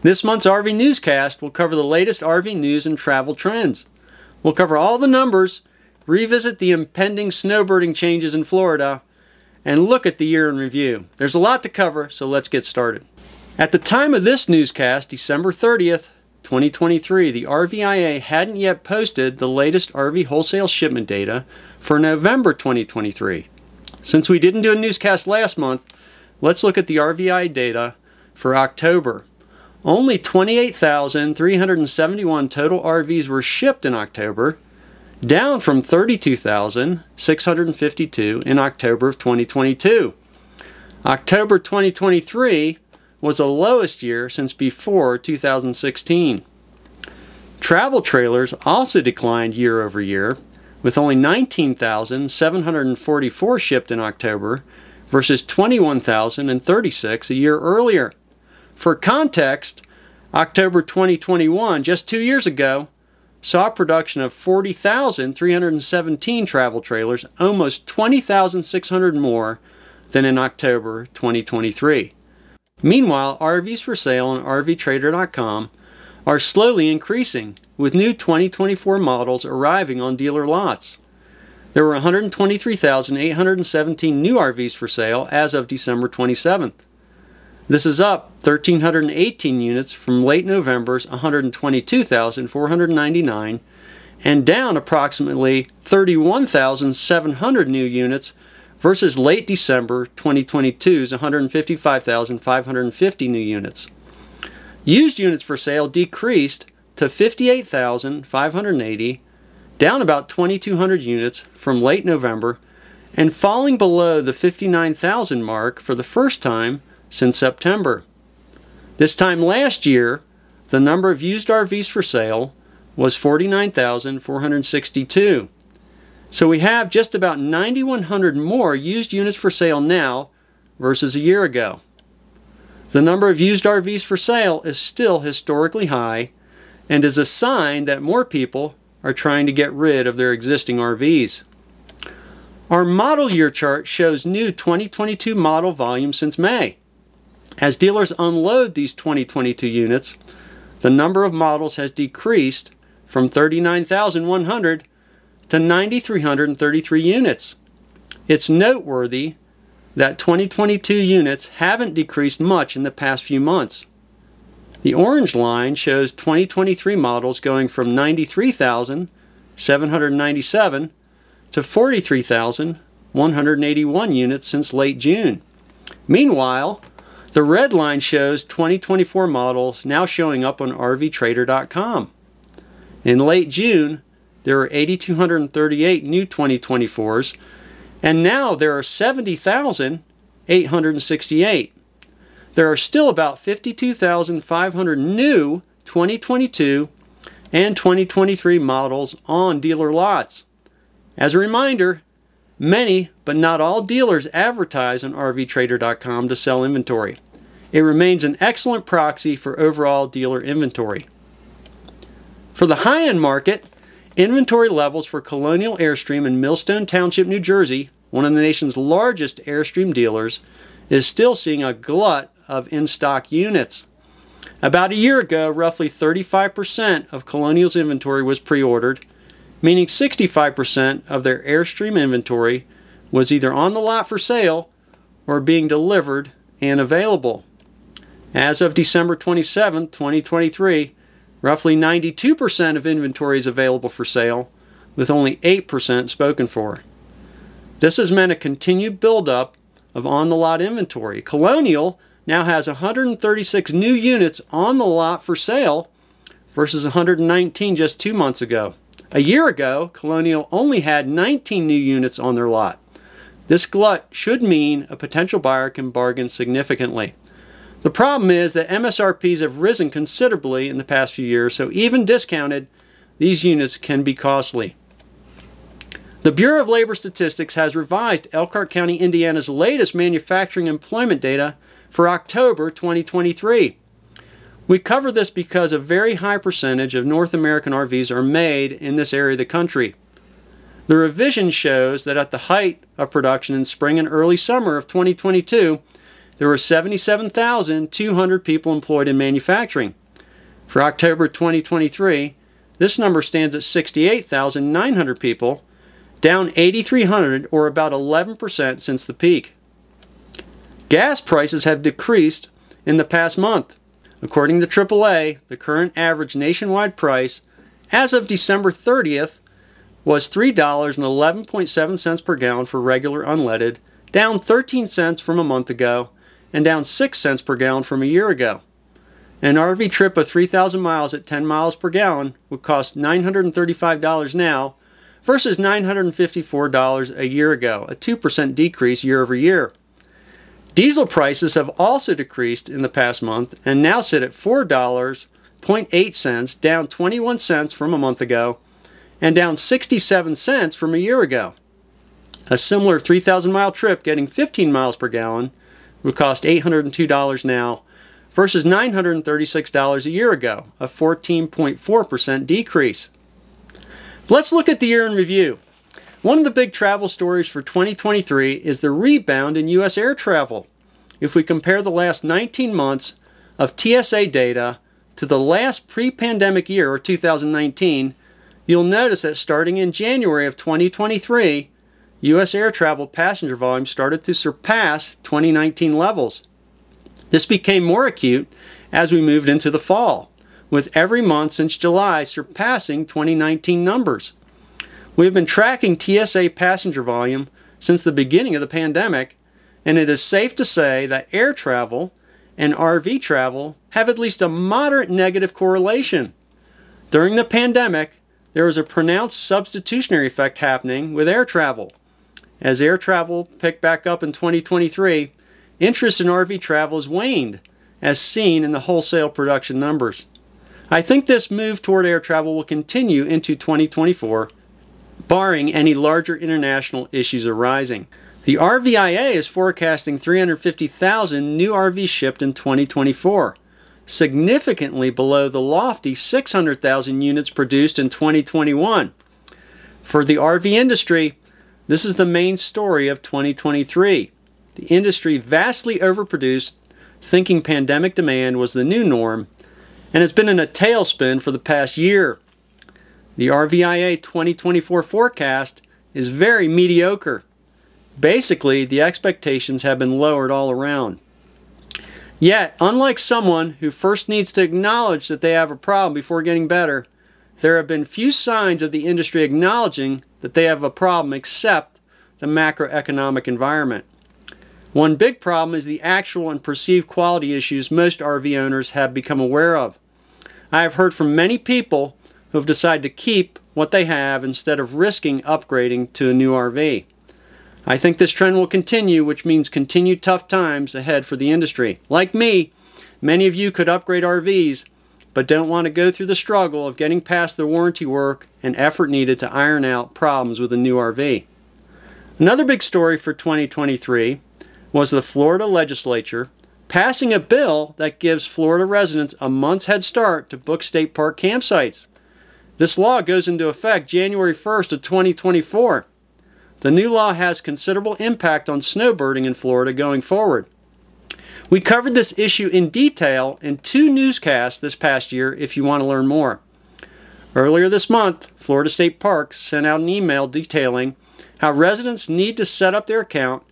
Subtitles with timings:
[0.00, 3.86] This month's RV Newscast will cover the latest RV news and travel trends.
[4.44, 5.62] We'll cover all the numbers,
[6.06, 9.02] revisit the impending snowbirding changes in Florida,
[9.64, 11.06] and look at the year in review.
[11.16, 13.06] There's a lot to cover, so let's get started.
[13.58, 16.10] At the time of this newscast, December 30th,
[16.44, 21.44] 2023, the RVIA hadn't yet posted the latest RV wholesale shipment data
[21.80, 23.48] for November 2023.
[24.00, 25.82] Since we didn't do a newscast last month,
[26.40, 27.96] let's look at the RVIA data
[28.32, 29.24] for October.
[29.88, 34.58] Only 28,371 total RVs were shipped in October,
[35.24, 40.12] down from 32,652 in October of 2022.
[41.06, 42.76] October 2023
[43.22, 46.42] was the lowest year since before 2016.
[47.58, 50.36] Travel trailers also declined year over year,
[50.82, 54.62] with only 19,744 shipped in October
[55.08, 58.12] versus 21,036 a year earlier.
[58.78, 59.82] For context,
[60.32, 62.86] October 2021, just two years ago,
[63.42, 69.58] saw production of 40,317 travel trailers, almost 20,600 more
[70.10, 72.12] than in October 2023.
[72.80, 75.70] Meanwhile, RVs for sale on RVTrader.com
[76.24, 80.98] are slowly increasing, with new 2024 models arriving on dealer lots.
[81.72, 86.74] There were 123,817 new RVs for sale as of December 27th.
[87.70, 93.60] This is up 1,318 units from late November's 122,499
[94.24, 98.32] and down approximately 31,700 new units
[98.78, 103.88] versus late December 2022's 155,550 new units.
[104.84, 106.64] Used units for sale decreased
[106.96, 109.20] to 58,580,
[109.76, 112.58] down about 2,200 units from late November,
[113.12, 116.80] and falling below the 59,000 mark for the first time
[117.10, 118.04] since September.
[118.98, 120.20] This time last year,
[120.70, 122.52] the number of used RVs for sale
[122.96, 125.48] was 49,462.
[126.30, 130.30] So we have just about 9,100 more used units for sale now
[130.78, 131.80] versus a year ago.
[132.90, 136.30] The number of used RVs for sale is still historically high
[136.88, 138.74] and is a sign that more people
[139.04, 141.42] are trying to get rid of their existing RVs.
[142.70, 146.76] Our model year chart shows new 2022 model volume since May.
[147.60, 150.16] As dealers unload these 2022 units,
[150.80, 152.70] the number of models has decreased
[153.06, 154.84] from 39,100
[155.48, 157.56] to 9,333 units.
[158.28, 159.34] It's noteworthy
[159.96, 163.86] that 2022 units haven't decreased much in the past few months.
[164.82, 170.90] The orange line shows 2023 models going from 93,797
[171.50, 175.42] to 43,181 units since late June.
[176.06, 176.80] Meanwhile,
[177.32, 182.10] the red line shows 2024 models now showing up on RVTrader.com.
[183.04, 184.02] In late June,
[184.44, 187.36] there were 8,238 new 2024s,
[188.02, 191.72] and now there are 70,868.
[192.54, 196.88] There are still about 52,500 new 2022
[197.52, 200.44] and 2023 models on dealer lots.
[201.16, 202.02] As a reminder,
[202.58, 207.16] Many, but not all dealers advertise on RVTrader.com to sell inventory.
[207.70, 211.06] It remains an excellent proxy for overall dealer inventory.
[212.54, 213.68] For the high end market,
[214.16, 219.38] inventory levels for Colonial Airstream in Millstone Township, New Jersey, one of the nation's largest
[219.44, 220.40] Airstream dealers,
[220.90, 223.86] is still seeing a glut of in stock units.
[224.62, 229.04] About a year ago, roughly 35% of Colonial's inventory was pre ordered,
[229.60, 232.66] meaning 65% of their Airstream inventory
[233.10, 234.70] was either on the lot for sale
[235.26, 237.44] or being delivered and available.
[238.34, 240.94] As of December 27, 2023,
[241.40, 244.50] roughly 92% of inventory is available for sale,
[244.96, 246.82] with only 8% spoken for.
[247.80, 249.56] This has meant a continued buildup
[249.94, 251.22] of on the lot inventory.
[251.22, 255.88] Colonial now has 136 new units on the lot for sale
[256.54, 258.74] versus 119 just two months ago.
[259.10, 262.78] A year ago, Colonial only had 19 new units on their lot.
[263.46, 267.14] This glut should mean a potential buyer can bargain significantly.
[267.80, 272.04] The problem is that MSRPs have risen considerably in the past few years, so even
[272.04, 272.66] discounted,
[273.16, 274.76] these units can be costly.
[276.22, 281.54] The Bureau of Labor Statistics has revised Elkhart County, Indiana's latest manufacturing employment data
[281.88, 283.78] for October 2023.
[284.68, 288.96] We cover this because a very high percentage of North American RVs are made in
[288.96, 289.94] this area of the country.
[290.88, 294.86] The revision shows that at the height of production in spring and early summer of
[294.86, 295.80] 2022,
[296.36, 299.94] there were 77,200 people employed in manufacturing.
[300.66, 302.34] For October 2023,
[302.76, 305.64] this number stands at 68,900 people,
[306.20, 309.54] down 8,300 or about 11% since the peak.
[310.90, 312.50] Gas prices have decreased
[312.84, 313.77] in the past month.
[314.20, 317.42] According to AAA, the current average nationwide price
[317.92, 319.40] as of December 30th
[320.04, 323.76] was $3.11.7 per gallon for regular unleaded,
[324.10, 326.10] down 13 cents from a month ago,
[326.52, 328.62] and down 6 cents per gallon from a year ago.
[329.40, 334.74] An RV trip of 3,000 miles at 10 miles per gallon would cost $935 now
[335.22, 339.72] versus $954 a year ago, a 2% decrease year over year.
[340.78, 346.86] Diesel prices have also decreased in the past month and now sit at $4.08, down
[346.86, 348.58] 21 cents from a month ago
[349.20, 351.54] and down 67 cents from a year ago.
[352.48, 355.50] A similar 3,000 mile trip getting 15 miles per gallon
[356.04, 357.82] would cost $802 now
[358.30, 363.10] versus $936 a year ago, a 14.4% decrease.
[364.28, 365.58] Let's look at the year in review.
[366.20, 369.96] One of the big travel stories for 2023 is the rebound in U.S.
[369.96, 370.66] air travel.
[371.20, 373.14] If we compare the last 19 months
[373.56, 374.80] of TSA data
[375.14, 378.16] to the last pre pandemic year, or 2019,
[378.66, 381.70] you'll notice that starting in January of 2023,
[382.22, 382.52] U.S.
[382.52, 386.48] air travel passenger volume started to surpass 2019 levels.
[387.30, 388.48] This became more acute
[388.90, 390.32] as we moved into the fall,
[390.68, 394.32] with every month since July surpassing 2019 numbers.
[395.18, 397.48] We have been tracking TSA passenger volume
[397.80, 399.36] since the beginning of the pandemic,
[399.84, 402.12] and it is safe to say that air travel
[402.56, 406.34] and RV travel have at least a moderate negative correlation.
[407.10, 408.20] During the pandemic,
[408.52, 411.90] there was a pronounced substitutionary effect happening with air travel.
[412.60, 415.32] As air travel picked back up in 2023,
[415.80, 417.58] interest in RV travel has waned,
[418.00, 420.26] as seen in the wholesale production numbers.
[420.92, 424.52] I think this move toward air travel will continue into 2024,
[425.26, 428.06] barring any larger international issues arising.
[428.44, 433.56] The RVIA is forecasting 350,000 new RVs shipped in 2024
[434.08, 439.12] significantly below the lofty 600,000 units produced in 2021.
[440.02, 441.38] For the RV industry,
[441.86, 444.30] this is the main story of 2023.
[444.76, 446.74] The industry vastly overproduced,
[447.20, 449.46] thinking pandemic demand was the new norm,
[450.14, 452.38] and has been in a tailspin for the past year.
[453.38, 455.80] The RVIA 2024 forecast
[456.12, 457.44] is very mediocre.
[458.18, 461.20] Basically, the expectations have been lowered all around.
[462.40, 466.66] Yet, unlike someone who first needs to acknowledge that they have a problem before getting
[466.66, 467.06] better,
[467.60, 472.00] there have been few signs of the industry acknowledging that they have a problem except
[472.40, 474.04] the macroeconomic environment.
[474.92, 479.38] One big problem is the actual and perceived quality issues most RV owners have become
[479.38, 479.96] aware of.
[480.72, 482.16] I have heard from many people
[482.50, 486.52] who have decided to keep what they have instead of risking upgrading to a new
[486.52, 487.04] RV.
[487.86, 492.00] I think this trend will continue, which means continued tough times ahead for the industry.
[492.08, 492.72] Like me,
[493.20, 494.84] many of you could upgrade RVs,
[495.32, 498.76] but don't want to go through the struggle of getting past the warranty work and
[498.76, 501.44] effort needed to iron out problems with a new RV.
[502.38, 504.40] Another big story for 2023
[504.92, 506.50] was the Florida legislature
[506.88, 511.38] passing a bill that gives Florida residents a month's head start to book state park
[511.38, 512.06] campsites.
[512.78, 516.06] This law goes into effect January 1st of 2024.
[516.80, 520.66] The new law has considerable impact on snowbirding in Florida going forward.
[521.68, 526.02] We covered this issue in detail in two newscasts this past year if you want
[526.02, 526.60] to learn more.
[527.56, 531.16] Earlier this month, Florida State Parks sent out an email detailing
[531.58, 533.64] how residents need to set up their account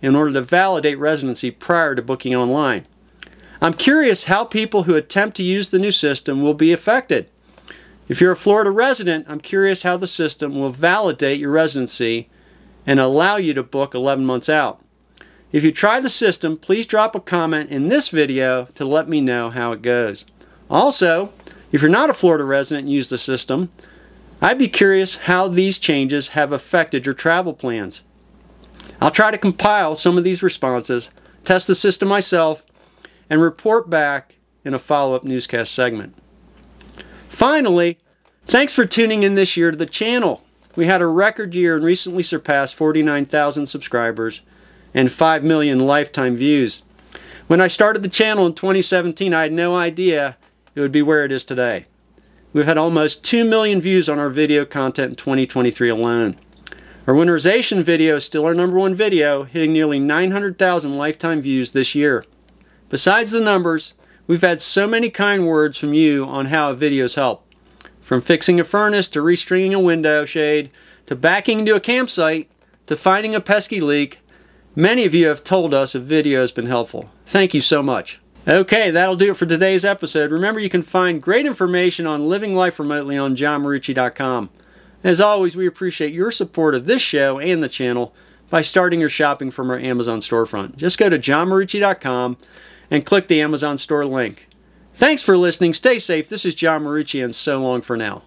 [0.00, 2.86] in order to validate residency prior to booking online.
[3.60, 7.28] I'm curious how people who attempt to use the new system will be affected.
[8.08, 12.28] If you're a Florida resident, I'm curious how the system will validate your residency
[12.86, 14.80] and allow you to book 11 months out.
[15.50, 19.20] If you try the system, please drop a comment in this video to let me
[19.20, 20.24] know how it goes.
[20.70, 21.32] Also,
[21.72, 23.70] if you're not a Florida resident and use the system,
[24.40, 28.02] I'd be curious how these changes have affected your travel plans.
[29.00, 31.10] I'll try to compile some of these responses,
[31.44, 32.64] test the system myself,
[33.28, 36.14] and report back in a follow up newscast segment.
[37.36, 37.98] Finally,
[38.46, 40.42] thanks for tuning in this year to the channel.
[40.74, 44.40] We had a record year and recently surpassed 49,000 subscribers
[44.94, 46.84] and 5 million lifetime views.
[47.46, 50.38] When I started the channel in 2017, I had no idea
[50.74, 51.84] it would be where it is today.
[52.54, 56.36] We've had almost 2 million views on our video content in 2023 alone.
[57.06, 61.94] Our winterization video is still our number one video, hitting nearly 900,000 lifetime views this
[61.94, 62.24] year.
[62.88, 63.92] Besides the numbers,
[64.26, 67.44] we've had so many kind words from you on how videos help.
[68.00, 70.70] From fixing a furnace to restringing a window shade
[71.06, 72.50] to backing into a campsite
[72.86, 74.20] to finding a pesky leak,
[74.74, 77.10] many of you have told us a video has been helpful.
[77.26, 78.20] Thank you so much.
[78.48, 80.30] Okay, that'll do it for today's episode.
[80.30, 84.50] Remember, you can find great information on living life remotely on johnmarucci.com.
[85.02, 88.14] As always, we appreciate your support of this show and the channel
[88.48, 90.76] by starting your shopping from our Amazon storefront.
[90.76, 92.36] Just go to johnmarucci.com
[92.90, 94.48] and click the Amazon store link.
[94.94, 95.74] Thanks for listening.
[95.74, 96.28] Stay safe.
[96.28, 98.22] This is John Marucci, and so long for now.